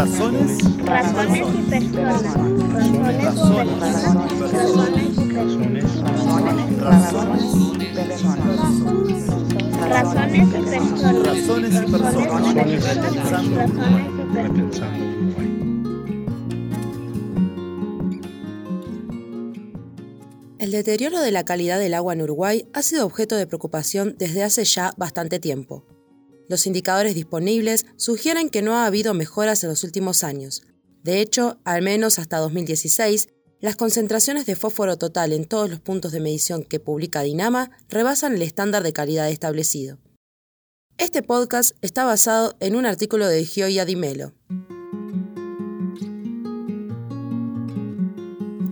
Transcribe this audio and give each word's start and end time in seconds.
Razones. 0.00 0.56
Razones 0.78 1.46
y 1.52 1.62
personas. 1.68 2.24
Razones, 2.32 3.82
Razones. 3.82 4.24
Razones 6.80 7.44
y 7.44 7.84
personas. 7.94 8.48
Razones 9.90 10.40
y 10.40 11.90
personas. 11.90 12.14
Razones 12.14 12.48
y 20.58 20.64
El 20.64 20.70
deterioro 20.70 21.20
de 21.20 21.30
la 21.30 21.44
calidad 21.44 21.78
del 21.78 21.92
agua 21.92 22.14
en 22.14 22.22
Uruguay 22.22 22.66
ha 22.72 22.80
sido 22.80 23.04
objeto 23.04 23.36
de 23.36 23.46
preocupación 23.46 24.16
desde 24.18 24.44
hace 24.44 24.64
ya 24.64 24.94
bastante 24.96 25.38
tiempo. 25.38 25.84
Los 26.50 26.66
indicadores 26.66 27.14
disponibles 27.14 27.86
sugieren 27.94 28.50
que 28.50 28.60
no 28.60 28.74
ha 28.74 28.84
habido 28.84 29.14
mejoras 29.14 29.62
en 29.62 29.70
los 29.70 29.84
últimos 29.84 30.24
años. 30.24 30.64
De 31.04 31.20
hecho, 31.20 31.60
al 31.64 31.80
menos 31.80 32.18
hasta 32.18 32.38
2016, 32.38 33.28
las 33.60 33.76
concentraciones 33.76 34.46
de 34.46 34.56
fósforo 34.56 34.98
total 34.98 35.32
en 35.32 35.44
todos 35.44 35.70
los 35.70 35.78
puntos 35.78 36.10
de 36.10 36.18
medición 36.18 36.64
que 36.64 36.80
publica 36.80 37.22
Dinama 37.22 37.70
rebasan 37.88 38.34
el 38.34 38.42
estándar 38.42 38.82
de 38.82 38.92
calidad 38.92 39.30
establecido. 39.30 39.98
Este 40.98 41.22
podcast 41.22 41.76
está 41.82 42.04
basado 42.04 42.56
en 42.58 42.74
un 42.74 42.84
artículo 42.84 43.28
de 43.28 43.44
Gioia 43.44 43.84
Di 43.84 43.94
Melo. 43.94 44.32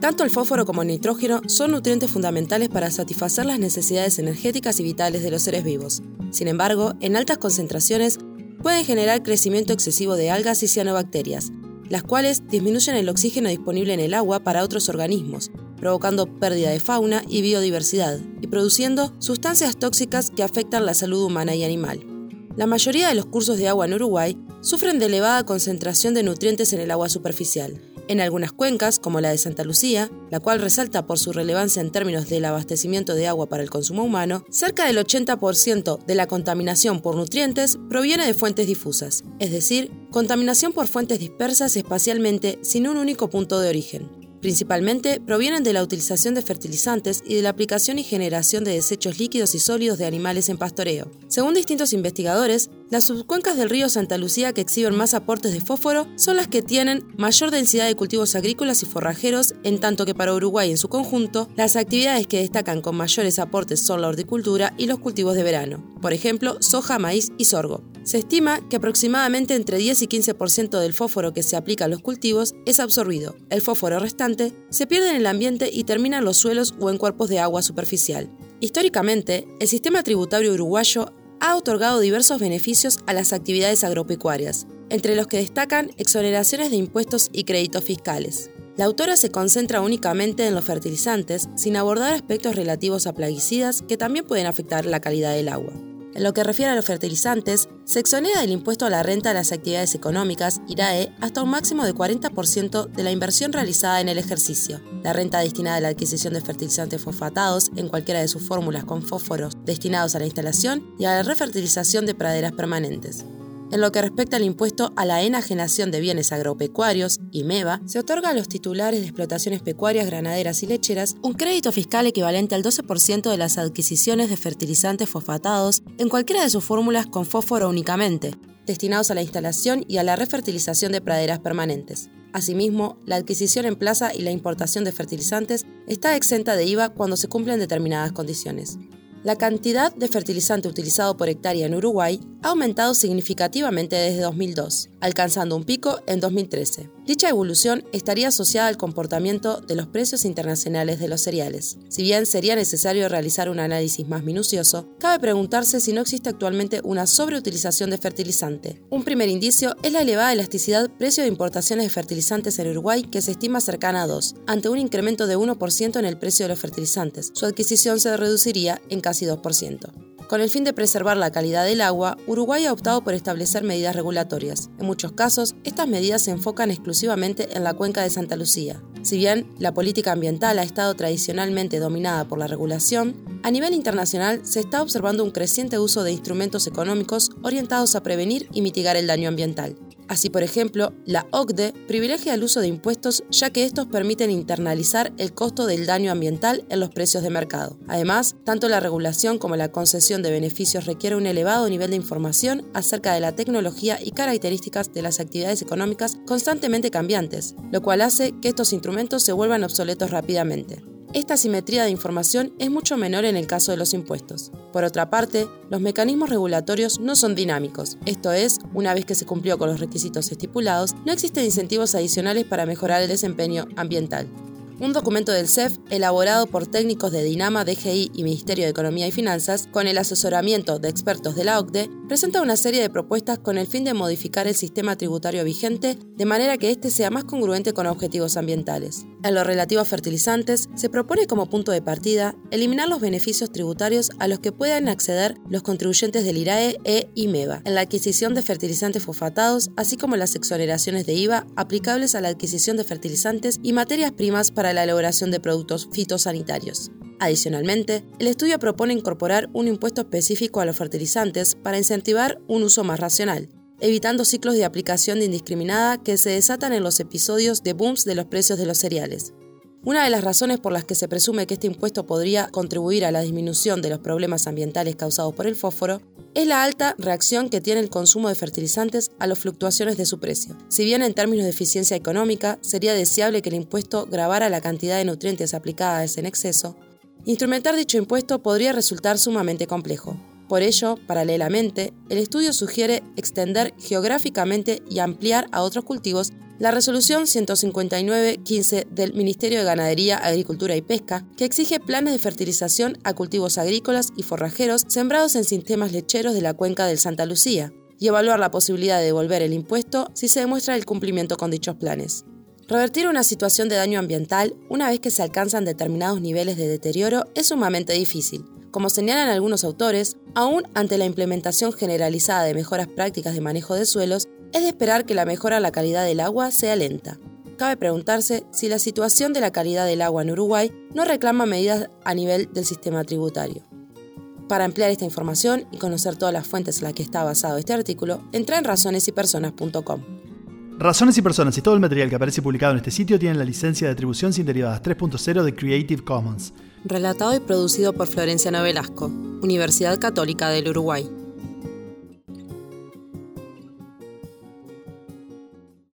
Tanto 0.00 0.24
el 0.24 0.30
fósforo 0.30 0.66
como 0.66 0.82
el 0.82 0.88
nitrógeno 0.88 1.42
son 1.46 1.70
nutrientes 1.70 2.10
fundamentales 2.10 2.70
para 2.70 2.90
satisfacer 2.90 3.46
las 3.46 3.60
necesidades 3.60 4.18
energéticas 4.18 4.80
y 4.80 4.82
vitales 4.82 5.22
de 5.22 5.30
los 5.30 5.42
seres 5.42 5.62
vivos. 5.62 6.02
Sin 6.30 6.48
embargo, 6.48 6.94
en 7.00 7.16
altas 7.16 7.38
concentraciones 7.38 8.18
pueden 8.62 8.84
generar 8.84 9.22
crecimiento 9.22 9.72
excesivo 9.72 10.14
de 10.14 10.30
algas 10.30 10.62
y 10.62 10.68
cianobacterias, 10.68 11.50
las 11.88 12.02
cuales 12.02 12.42
disminuyen 12.48 12.96
el 12.96 13.08
oxígeno 13.08 13.48
disponible 13.48 13.94
en 13.94 14.00
el 14.00 14.14
agua 14.14 14.40
para 14.40 14.62
otros 14.62 14.88
organismos, 14.88 15.50
provocando 15.78 16.26
pérdida 16.38 16.70
de 16.70 16.80
fauna 16.80 17.22
y 17.28 17.40
biodiversidad 17.40 18.18
y 18.40 18.46
produciendo 18.48 19.12
sustancias 19.18 19.78
tóxicas 19.78 20.30
que 20.30 20.42
afectan 20.42 20.86
la 20.86 20.94
salud 20.94 21.24
humana 21.24 21.54
y 21.54 21.64
animal. 21.64 22.00
La 22.56 22.66
mayoría 22.66 23.08
de 23.08 23.14
los 23.14 23.26
cursos 23.26 23.56
de 23.58 23.68
agua 23.68 23.86
en 23.86 23.94
Uruguay 23.94 24.36
sufren 24.60 24.98
de 24.98 25.06
elevada 25.06 25.46
concentración 25.46 26.14
de 26.14 26.24
nutrientes 26.24 26.72
en 26.72 26.80
el 26.80 26.90
agua 26.90 27.08
superficial, 27.08 27.80
en 28.08 28.20
algunas 28.20 28.52
cuencas, 28.52 28.98
como 28.98 29.20
la 29.20 29.30
de 29.30 29.38
Santa 29.38 29.64
Lucía, 29.64 30.10
la 30.30 30.40
cual 30.40 30.60
resalta 30.60 31.06
por 31.06 31.18
su 31.18 31.32
relevancia 31.32 31.80
en 31.80 31.92
términos 31.92 32.28
del 32.28 32.44
abastecimiento 32.44 33.14
de 33.14 33.28
agua 33.28 33.48
para 33.48 33.62
el 33.62 33.70
consumo 33.70 34.02
humano, 34.02 34.44
cerca 34.50 34.86
del 34.86 34.98
80% 34.98 36.04
de 36.04 36.14
la 36.14 36.26
contaminación 36.26 37.00
por 37.00 37.16
nutrientes 37.16 37.78
proviene 37.88 38.26
de 38.26 38.34
fuentes 38.34 38.66
difusas, 38.66 39.24
es 39.38 39.52
decir, 39.52 39.90
contaminación 40.10 40.72
por 40.72 40.88
fuentes 40.88 41.18
dispersas 41.18 41.76
espacialmente 41.76 42.58
sin 42.62 42.88
un 42.88 42.96
único 42.96 43.30
punto 43.30 43.60
de 43.60 43.68
origen. 43.68 44.17
Principalmente 44.40 45.20
provienen 45.20 45.64
de 45.64 45.72
la 45.72 45.82
utilización 45.82 46.34
de 46.34 46.42
fertilizantes 46.42 47.22
y 47.26 47.34
de 47.34 47.42
la 47.42 47.50
aplicación 47.50 47.98
y 47.98 48.04
generación 48.04 48.64
de 48.64 48.72
desechos 48.72 49.18
líquidos 49.18 49.54
y 49.54 49.58
sólidos 49.58 49.98
de 49.98 50.06
animales 50.06 50.48
en 50.48 50.58
pastoreo. 50.58 51.10
Según 51.28 51.54
distintos 51.54 51.92
investigadores, 51.92 52.70
las 52.90 53.04
subcuencas 53.04 53.56
del 53.56 53.70
río 53.70 53.88
Santa 53.88 54.16
Lucía 54.16 54.52
que 54.52 54.60
exhiben 54.60 54.96
más 54.96 55.14
aportes 55.14 55.52
de 55.52 55.60
fósforo 55.60 56.06
son 56.16 56.36
las 56.36 56.48
que 56.48 56.62
tienen 56.62 57.04
mayor 57.16 57.50
densidad 57.50 57.86
de 57.86 57.96
cultivos 57.96 58.34
agrícolas 58.34 58.82
y 58.82 58.86
forrajeros, 58.86 59.54
en 59.62 59.78
tanto 59.78 60.06
que 60.06 60.14
para 60.14 60.34
Uruguay 60.34 60.70
en 60.70 60.78
su 60.78 60.88
conjunto, 60.88 61.48
las 61.56 61.76
actividades 61.76 62.26
que 62.26 62.38
destacan 62.38 62.80
con 62.80 62.96
mayores 62.96 63.38
aportes 63.38 63.80
son 63.80 64.02
la 64.02 64.08
horticultura 64.08 64.72
y 64.78 64.86
los 64.86 64.98
cultivos 65.00 65.34
de 65.34 65.42
verano, 65.42 65.84
por 66.00 66.12
ejemplo, 66.12 66.56
soja, 66.60 66.98
maíz 66.98 67.30
y 67.38 67.46
sorgo. 67.46 67.82
Se 68.08 68.16
estima 68.16 68.66
que 68.70 68.76
aproximadamente 68.76 69.54
entre 69.54 69.76
10 69.76 70.00
y 70.00 70.06
15% 70.06 70.80
del 70.80 70.94
fósforo 70.94 71.34
que 71.34 71.42
se 71.42 71.56
aplica 71.56 71.84
a 71.84 71.88
los 71.88 72.00
cultivos 72.00 72.54
es 72.64 72.80
absorbido. 72.80 73.36
El 73.50 73.60
fósforo 73.60 73.98
restante 73.98 74.54
se 74.70 74.86
pierde 74.86 75.10
en 75.10 75.16
el 75.16 75.26
ambiente 75.26 75.68
y 75.70 75.84
termina 75.84 76.16
en 76.16 76.24
los 76.24 76.38
suelos 76.38 76.74
o 76.80 76.88
en 76.88 76.96
cuerpos 76.96 77.28
de 77.28 77.38
agua 77.38 77.60
superficial. 77.60 78.30
Históricamente, 78.60 79.46
el 79.60 79.68
sistema 79.68 80.02
tributario 80.02 80.54
uruguayo 80.54 81.12
ha 81.40 81.54
otorgado 81.54 82.00
diversos 82.00 82.40
beneficios 82.40 83.00
a 83.06 83.12
las 83.12 83.34
actividades 83.34 83.84
agropecuarias, 83.84 84.66
entre 84.88 85.14
los 85.14 85.26
que 85.26 85.36
destacan 85.36 85.90
exoneraciones 85.98 86.70
de 86.70 86.76
impuestos 86.76 87.28
y 87.34 87.44
créditos 87.44 87.84
fiscales. 87.84 88.50
La 88.78 88.86
autora 88.86 89.18
se 89.18 89.30
concentra 89.30 89.82
únicamente 89.82 90.46
en 90.46 90.54
los 90.54 90.64
fertilizantes, 90.64 91.50
sin 91.56 91.76
abordar 91.76 92.14
aspectos 92.14 92.56
relativos 92.56 93.06
a 93.06 93.12
plaguicidas 93.12 93.82
que 93.82 93.98
también 93.98 94.24
pueden 94.24 94.46
afectar 94.46 94.86
la 94.86 95.00
calidad 95.00 95.34
del 95.34 95.50
agua. 95.50 95.74
En 96.18 96.24
lo 96.24 96.34
que 96.34 96.42
refiere 96.42 96.72
a 96.72 96.74
los 96.74 96.84
fertilizantes, 96.84 97.68
se 97.84 98.00
exonera 98.00 98.40
del 98.40 98.50
impuesto 98.50 98.84
a 98.84 98.90
la 98.90 99.04
renta 99.04 99.28
de 99.28 99.36
las 99.36 99.52
actividades 99.52 99.94
económicas, 99.94 100.60
IRAE, 100.66 101.14
hasta 101.20 101.44
un 101.44 101.50
máximo 101.50 101.84
de 101.84 101.94
40% 101.94 102.88
de 102.88 103.02
la 103.04 103.12
inversión 103.12 103.52
realizada 103.52 104.00
en 104.00 104.08
el 104.08 104.18
ejercicio. 104.18 104.80
La 105.04 105.12
renta 105.12 105.38
destinada 105.38 105.76
a 105.76 105.80
la 105.80 105.88
adquisición 105.90 106.34
de 106.34 106.40
fertilizantes 106.40 107.00
fosfatados 107.00 107.70
en 107.76 107.88
cualquiera 107.88 108.20
de 108.20 108.26
sus 108.26 108.42
fórmulas 108.42 108.82
con 108.82 109.02
fósforos 109.02 109.54
destinados 109.64 110.16
a 110.16 110.18
la 110.18 110.24
instalación 110.24 110.92
y 110.98 111.04
a 111.04 111.12
la 111.12 111.22
refertilización 111.22 112.04
de 112.04 112.16
praderas 112.16 112.50
permanentes. 112.50 113.24
En 113.70 113.82
lo 113.82 113.92
que 113.92 114.00
respecta 114.00 114.38
al 114.38 114.44
impuesto 114.44 114.92
a 114.96 115.04
la 115.04 115.22
enajenación 115.22 115.90
de 115.90 116.00
bienes 116.00 116.32
agropecuarios, 116.32 117.20
IMEVA, 117.32 117.82
se 117.84 117.98
otorga 117.98 118.30
a 118.30 118.34
los 118.34 118.48
titulares 118.48 119.00
de 119.00 119.06
explotaciones 119.06 119.60
pecuarias, 119.60 120.06
granaderas 120.06 120.62
y 120.62 120.66
lecheras 120.66 121.16
un 121.20 121.34
crédito 121.34 121.70
fiscal 121.70 122.06
equivalente 122.06 122.54
al 122.54 122.62
12% 122.62 123.30
de 123.30 123.36
las 123.36 123.58
adquisiciones 123.58 124.30
de 124.30 124.38
fertilizantes 124.38 125.10
fosfatados 125.10 125.82
en 125.98 126.08
cualquiera 126.08 126.42
de 126.42 126.50
sus 126.50 126.64
fórmulas 126.64 127.06
con 127.06 127.26
fósforo 127.26 127.68
únicamente, 127.68 128.34
destinados 128.64 129.10
a 129.10 129.14
la 129.14 129.22
instalación 129.22 129.84
y 129.86 129.98
a 129.98 130.02
la 130.02 130.16
refertilización 130.16 130.92
de 130.92 131.02
praderas 131.02 131.40
permanentes. 131.40 132.08
Asimismo, 132.32 132.98
la 133.04 133.16
adquisición 133.16 133.66
en 133.66 133.76
plaza 133.76 134.14
y 134.14 134.22
la 134.22 134.30
importación 134.30 134.84
de 134.84 134.92
fertilizantes 134.92 135.66
está 135.86 136.16
exenta 136.16 136.56
de 136.56 136.64
IVA 136.64 136.88
cuando 136.90 137.18
se 137.18 137.28
cumplen 137.28 137.58
determinadas 137.58 138.12
condiciones. 138.12 138.78
La 139.28 139.36
cantidad 139.36 139.94
de 139.94 140.08
fertilizante 140.08 140.68
utilizado 140.68 141.18
por 141.18 141.28
hectárea 141.28 141.66
en 141.66 141.74
Uruguay 141.74 142.18
ha 142.42 142.48
aumentado 142.48 142.94
significativamente 142.94 143.94
desde 143.94 144.22
2002, 144.22 144.88
alcanzando 145.02 145.54
un 145.54 145.64
pico 145.64 146.00
en 146.06 146.18
2013. 146.20 146.88
Dicha 147.08 147.30
evolución 147.30 147.84
estaría 147.92 148.28
asociada 148.28 148.68
al 148.68 148.76
comportamiento 148.76 149.62
de 149.62 149.74
los 149.74 149.86
precios 149.86 150.26
internacionales 150.26 151.00
de 151.00 151.08
los 151.08 151.22
cereales. 151.22 151.78
Si 151.88 152.02
bien 152.02 152.26
sería 152.26 152.54
necesario 152.54 153.08
realizar 153.08 153.48
un 153.48 153.60
análisis 153.60 154.06
más 154.06 154.24
minucioso, 154.24 154.90
cabe 154.98 155.18
preguntarse 155.18 155.80
si 155.80 155.94
no 155.94 156.02
existe 156.02 156.28
actualmente 156.28 156.82
una 156.84 157.06
sobreutilización 157.06 157.88
de 157.88 157.96
fertilizante. 157.96 158.82
Un 158.90 159.04
primer 159.04 159.30
indicio 159.30 159.74
es 159.82 159.92
la 159.92 160.02
elevada 160.02 160.34
elasticidad 160.34 160.90
precio 160.98 161.22
de 161.22 161.30
importaciones 161.30 161.86
de 161.86 161.90
fertilizantes 161.90 162.58
en 162.58 162.68
Uruguay 162.68 163.04
que 163.04 163.22
se 163.22 163.30
estima 163.30 163.62
cercana 163.62 164.02
a 164.02 164.06
2, 164.06 164.34
ante 164.46 164.68
un 164.68 164.76
incremento 164.76 165.26
de 165.26 165.38
1% 165.38 165.98
en 165.98 166.04
el 166.04 166.18
precio 166.18 166.44
de 166.44 166.50
los 166.50 166.58
fertilizantes. 166.58 167.30
Su 167.32 167.46
adquisición 167.46 168.00
se 168.00 168.18
reduciría 168.18 168.82
en 168.90 169.00
casi 169.00 169.24
2%. 169.24 170.07
Con 170.28 170.42
el 170.42 170.50
fin 170.50 170.62
de 170.62 170.74
preservar 170.74 171.16
la 171.16 171.32
calidad 171.32 171.64
del 171.64 171.80
agua, 171.80 172.18
Uruguay 172.26 172.66
ha 172.66 172.72
optado 172.74 173.02
por 173.02 173.14
establecer 173.14 173.64
medidas 173.64 173.96
regulatorias. 173.96 174.68
En 174.78 174.84
muchos 174.84 175.12
casos, 175.12 175.54
estas 175.64 175.88
medidas 175.88 176.20
se 176.20 176.32
enfocan 176.32 176.70
exclusivamente 176.70 177.56
en 177.56 177.64
la 177.64 177.72
cuenca 177.72 178.02
de 178.02 178.10
Santa 178.10 178.36
Lucía. 178.36 178.82
Si 179.00 179.16
bien 179.16 179.50
la 179.58 179.72
política 179.72 180.12
ambiental 180.12 180.58
ha 180.58 180.64
estado 180.64 180.94
tradicionalmente 180.94 181.78
dominada 181.78 182.28
por 182.28 182.38
la 182.38 182.46
regulación, 182.46 183.37
a 183.48 183.50
nivel 183.50 183.72
internacional 183.72 184.44
se 184.44 184.60
está 184.60 184.82
observando 184.82 185.24
un 185.24 185.30
creciente 185.30 185.78
uso 185.78 186.04
de 186.04 186.12
instrumentos 186.12 186.66
económicos 186.66 187.30
orientados 187.42 187.94
a 187.94 188.02
prevenir 188.02 188.46
y 188.52 188.60
mitigar 188.60 188.94
el 188.96 189.06
daño 189.06 189.26
ambiental. 189.26 189.74
Así, 190.06 190.28
por 190.28 190.42
ejemplo, 190.42 190.92
la 191.06 191.26
OCDE 191.30 191.72
privilegia 191.86 192.34
el 192.34 192.44
uso 192.44 192.60
de 192.60 192.66
impuestos 192.66 193.24
ya 193.30 193.48
que 193.48 193.64
estos 193.64 193.86
permiten 193.86 194.30
internalizar 194.30 195.14
el 195.16 195.32
costo 195.32 195.64
del 195.64 195.86
daño 195.86 196.12
ambiental 196.12 196.66
en 196.68 196.78
los 196.78 196.90
precios 196.90 197.22
de 197.22 197.30
mercado. 197.30 197.78
Además, 197.88 198.36
tanto 198.44 198.68
la 198.68 198.80
regulación 198.80 199.38
como 199.38 199.56
la 199.56 199.72
concesión 199.72 200.22
de 200.22 200.30
beneficios 200.30 200.84
requiere 200.84 201.16
un 201.16 201.26
elevado 201.26 201.70
nivel 201.70 201.88
de 201.88 201.96
información 201.96 202.68
acerca 202.74 203.14
de 203.14 203.20
la 203.20 203.34
tecnología 203.34 203.98
y 203.98 204.10
características 204.10 204.92
de 204.92 205.00
las 205.00 205.20
actividades 205.20 205.62
económicas 205.62 206.18
constantemente 206.26 206.90
cambiantes, 206.90 207.54
lo 207.72 207.80
cual 207.80 208.02
hace 208.02 208.34
que 208.42 208.48
estos 208.48 208.74
instrumentos 208.74 209.22
se 209.22 209.32
vuelvan 209.32 209.64
obsoletos 209.64 210.10
rápidamente. 210.10 210.97
Esta 211.14 211.38
simetría 211.38 211.84
de 211.84 211.90
información 211.90 212.52
es 212.58 212.70
mucho 212.70 212.98
menor 212.98 213.24
en 213.24 213.36
el 213.36 213.46
caso 213.46 213.70
de 213.70 213.78
los 213.78 213.94
impuestos. 213.94 214.52
Por 214.74 214.84
otra 214.84 215.08
parte, 215.08 215.46
los 215.70 215.80
mecanismos 215.80 216.28
regulatorios 216.28 217.00
no 217.00 217.16
son 217.16 217.34
dinámicos, 217.34 217.96
esto 218.04 218.30
es, 218.30 218.58
una 218.74 218.92
vez 218.92 219.06
que 219.06 219.14
se 219.14 219.24
cumplió 219.24 219.56
con 219.56 219.70
los 219.70 219.80
requisitos 219.80 220.30
estipulados, 220.30 220.94
no 221.06 221.12
existen 221.12 221.46
incentivos 221.46 221.94
adicionales 221.94 222.44
para 222.44 222.66
mejorar 222.66 223.00
el 223.00 223.08
desempeño 223.08 223.66
ambiental. 223.76 224.28
Un 224.80 224.92
documento 224.92 225.32
del 225.32 225.48
CEF 225.48 225.78
elaborado 225.90 226.46
por 226.46 226.66
técnicos 226.66 227.10
de 227.10 227.24
Dinama, 227.24 227.64
DGI 227.64 228.12
y 228.14 228.22
Ministerio 228.22 228.64
de 228.64 228.70
Economía 228.70 229.08
y 229.08 229.12
Finanzas, 229.12 229.68
con 229.70 229.88
el 229.88 229.98
asesoramiento 229.98 230.78
de 230.78 230.88
expertos 230.88 231.34
de 231.34 231.44
la 231.44 231.58
OCDE, 231.58 231.90
presenta 232.06 232.42
una 232.42 232.56
serie 232.56 232.80
de 232.80 232.88
propuestas 232.88 233.38
con 233.38 233.58
el 233.58 233.66
fin 233.66 233.84
de 233.84 233.92
modificar 233.92 234.46
el 234.46 234.54
sistema 234.54 234.96
tributario 234.96 235.44
vigente 235.44 235.98
de 236.16 236.24
manera 236.24 236.56
que 236.56 236.70
éste 236.70 236.90
sea 236.90 237.10
más 237.10 237.24
congruente 237.24 237.72
con 237.72 237.86
objetivos 237.86 238.36
ambientales. 238.36 239.04
En 239.24 239.34
lo 239.34 239.42
relativo 239.42 239.80
a 239.80 239.84
fertilizantes, 239.84 240.68
se 240.76 240.88
propone 240.88 241.26
como 241.26 241.50
punto 241.50 241.72
de 241.72 241.82
partida 241.82 242.36
eliminar 242.50 242.88
los 242.88 243.00
beneficios 243.00 243.50
tributarios 243.50 244.10
a 244.20 244.28
los 244.28 244.38
que 244.38 244.52
puedan 244.52 244.88
acceder 244.88 245.36
los 245.48 245.62
contribuyentes 245.62 246.24
del 246.24 246.36
IRAE 246.36 246.78
e 246.84 247.10
IMEVA 247.14 247.62
en 247.64 247.74
la 247.74 247.80
adquisición 247.80 248.34
de 248.34 248.42
fertilizantes 248.42 249.02
fosfatados, 249.02 249.70
así 249.76 249.96
como 249.96 250.16
las 250.16 250.36
exoneraciones 250.36 251.04
de 251.04 251.14
IVA 251.14 251.46
aplicables 251.56 252.14
a 252.14 252.20
la 252.20 252.28
adquisición 252.28 252.76
de 252.76 252.84
fertilizantes 252.84 253.58
y 253.62 253.72
materias 253.72 254.12
primas 254.12 254.52
para 254.52 254.67
la 254.74 254.84
elaboración 254.84 255.30
de 255.30 255.40
productos 255.40 255.88
fitosanitarios. 255.92 256.90
Adicionalmente, 257.20 258.04
el 258.18 258.28
estudio 258.28 258.58
propone 258.58 258.92
incorporar 258.92 259.50
un 259.52 259.66
impuesto 259.66 260.02
específico 260.02 260.60
a 260.60 260.64
los 260.64 260.76
fertilizantes 260.76 261.56
para 261.56 261.78
incentivar 261.78 262.40
un 262.46 262.62
uso 262.62 262.84
más 262.84 263.00
racional, 263.00 263.48
evitando 263.80 264.24
ciclos 264.24 264.54
de 264.54 264.64
aplicación 264.64 265.22
indiscriminada 265.22 266.02
que 266.02 266.16
se 266.16 266.30
desatan 266.30 266.72
en 266.72 266.84
los 266.84 267.00
episodios 267.00 267.62
de 267.62 267.72
booms 267.72 268.04
de 268.04 268.14
los 268.14 268.26
precios 268.26 268.58
de 268.58 268.66
los 268.66 268.78
cereales. 268.78 269.32
Una 269.84 270.04
de 270.04 270.10
las 270.10 270.24
razones 270.24 270.60
por 270.60 270.72
las 270.72 270.84
que 270.84 270.94
se 270.94 271.08
presume 271.08 271.46
que 271.46 271.54
este 271.54 271.66
impuesto 271.66 272.06
podría 272.06 272.48
contribuir 272.48 273.04
a 273.04 273.10
la 273.10 273.20
disminución 273.20 273.80
de 273.82 273.90
los 273.90 274.00
problemas 274.00 274.46
ambientales 274.46 274.96
causados 274.96 275.34
por 275.34 275.46
el 275.46 275.56
fósforo 275.56 276.00
es 276.34 276.46
la 276.46 276.62
alta 276.62 276.94
reacción 276.98 277.48
que 277.48 277.60
tiene 277.60 277.80
el 277.80 277.90
consumo 277.90 278.28
de 278.28 278.34
fertilizantes 278.34 279.10
a 279.18 279.26
las 279.26 279.38
fluctuaciones 279.38 279.96
de 279.96 280.06
su 280.06 280.20
precio. 280.20 280.56
Si 280.68 280.84
bien 280.84 281.02
en 281.02 281.14
términos 281.14 281.44
de 281.44 281.50
eficiencia 281.50 281.96
económica 281.96 282.58
sería 282.60 282.94
deseable 282.94 283.42
que 283.42 283.48
el 283.48 283.56
impuesto 283.56 284.06
grabara 284.06 284.48
la 284.48 284.60
cantidad 284.60 284.98
de 284.98 285.04
nutrientes 285.04 285.54
aplicadas 285.54 286.18
en 286.18 286.26
exceso, 286.26 286.76
instrumentar 287.24 287.76
dicho 287.76 287.98
impuesto 287.98 288.42
podría 288.42 288.72
resultar 288.72 289.18
sumamente 289.18 289.66
complejo. 289.66 290.16
Por 290.48 290.62
ello, 290.62 290.96
paralelamente, 291.06 291.92
el 292.08 292.16
estudio 292.16 292.54
sugiere 292.54 293.02
extender 293.16 293.74
geográficamente 293.78 294.82
y 294.88 295.00
ampliar 295.00 295.46
a 295.52 295.62
otros 295.62 295.84
cultivos 295.84 296.32
la 296.58 296.72
resolución 296.72 297.24
159.15 297.24 298.88
del 298.88 299.14
Ministerio 299.14 299.60
de 299.60 299.64
Ganadería, 299.64 300.16
Agricultura 300.16 300.74
y 300.74 300.82
Pesca, 300.82 301.24
que 301.36 301.44
exige 301.44 301.78
planes 301.78 302.12
de 302.12 302.18
fertilización 302.18 302.98
a 303.04 303.14
cultivos 303.14 303.58
agrícolas 303.58 304.08
y 304.16 304.24
forrajeros 304.24 304.84
sembrados 304.88 305.36
en 305.36 305.44
sistemas 305.44 305.92
lecheros 305.92 306.34
de 306.34 306.42
la 306.42 306.54
cuenca 306.54 306.86
del 306.86 306.98
Santa 306.98 307.26
Lucía, 307.26 307.72
y 308.00 308.08
evaluar 308.08 308.38
la 308.38 308.50
posibilidad 308.50 308.98
de 308.98 309.06
devolver 309.06 309.42
el 309.42 309.52
impuesto 309.52 310.10
si 310.14 310.28
se 310.28 310.40
demuestra 310.40 310.76
el 310.76 310.84
cumplimiento 310.84 311.36
con 311.36 311.50
dichos 311.50 311.76
planes. 311.76 312.24
Revertir 312.68 313.08
una 313.08 313.24
situación 313.24 313.68
de 313.68 313.76
daño 313.76 313.98
ambiental 313.98 314.54
una 314.68 314.88
vez 314.90 315.00
que 315.00 315.10
se 315.10 315.22
alcanzan 315.22 315.64
determinados 315.64 316.20
niveles 316.20 316.56
de 316.56 316.68
deterioro 316.68 317.24
es 317.34 317.48
sumamente 317.48 317.94
difícil. 317.94 318.44
Como 318.70 318.90
señalan 318.90 319.30
algunos 319.30 319.64
autores, 319.64 320.16
aún 320.34 320.64
ante 320.74 320.98
la 320.98 321.06
implementación 321.06 321.72
generalizada 321.72 322.44
de 322.44 322.54
mejoras 322.54 322.86
prácticas 322.86 323.34
de 323.34 323.40
manejo 323.40 323.74
de 323.74 323.86
suelos, 323.86 324.28
es 324.52 324.62
de 324.62 324.68
esperar 324.68 325.04
que 325.04 325.14
la 325.14 325.24
mejora 325.24 325.56
en 325.56 325.62
la 325.62 325.72
calidad 325.72 326.04
del 326.04 326.20
agua 326.20 326.50
sea 326.50 326.76
lenta. 326.76 327.18
Cabe 327.56 327.76
preguntarse 327.76 328.44
si 328.52 328.68
la 328.68 328.78
situación 328.78 329.32
de 329.32 329.40
la 329.40 329.50
calidad 329.50 329.86
del 329.86 330.02
agua 330.02 330.22
en 330.22 330.30
Uruguay 330.30 330.72
no 330.94 331.04
reclama 331.04 331.44
medidas 331.44 331.90
a 332.04 332.14
nivel 332.14 332.48
del 332.52 332.64
sistema 332.64 333.02
tributario. 333.04 333.64
Para 334.48 334.64
ampliar 334.64 334.90
esta 334.90 335.04
información 335.04 335.66
y 335.72 335.78
conocer 335.78 336.16
todas 336.16 336.32
las 336.32 336.46
fuentes 336.46 336.78
en 336.78 336.84
las 336.84 336.94
que 336.94 337.02
está 337.02 337.24
basado 337.24 337.58
este 337.58 337.74
artículo, 337.74 338.22
entra 338.32 338.58
en 338.58 338.64
razonesypersonas.com. 338.64 340.18
Razones 340.78 341.18
y 341.18 341.22
Personas 341.22 341.58
y 341.58 341.62
todo 341.62 341.74
el 341.74 341.80
material 341.80 342.08
que 342.08 342.14
aparece 342.14 342.40
publicado 342.40 342.72
en 342.72 342.78
este 342.78 342.92
sitio 342.92 343.18
tienen 343.18 343.36
la 343.36 343.44
licencia 343.44 343.88
de 343.88 343.92
atribución 343.92 344.32
sin 344.32 344.46
derivadas 344.46 344.80
3.0 344.80 345.42
de 345.42 345.54
Creative 345.54 346.04
Commons. 346.04 346.54
Relatado 346.84 347.34
y 347.34 347.40
producido 347.40 347.92
por 347.92 348.06
Florencia 348.06 348.52
Velasco, 348.62 349.06
Universidad 349.42 349.98
Católica 349.98 350.48
del 350.50 350.68
Uruguay. 350.68 351.10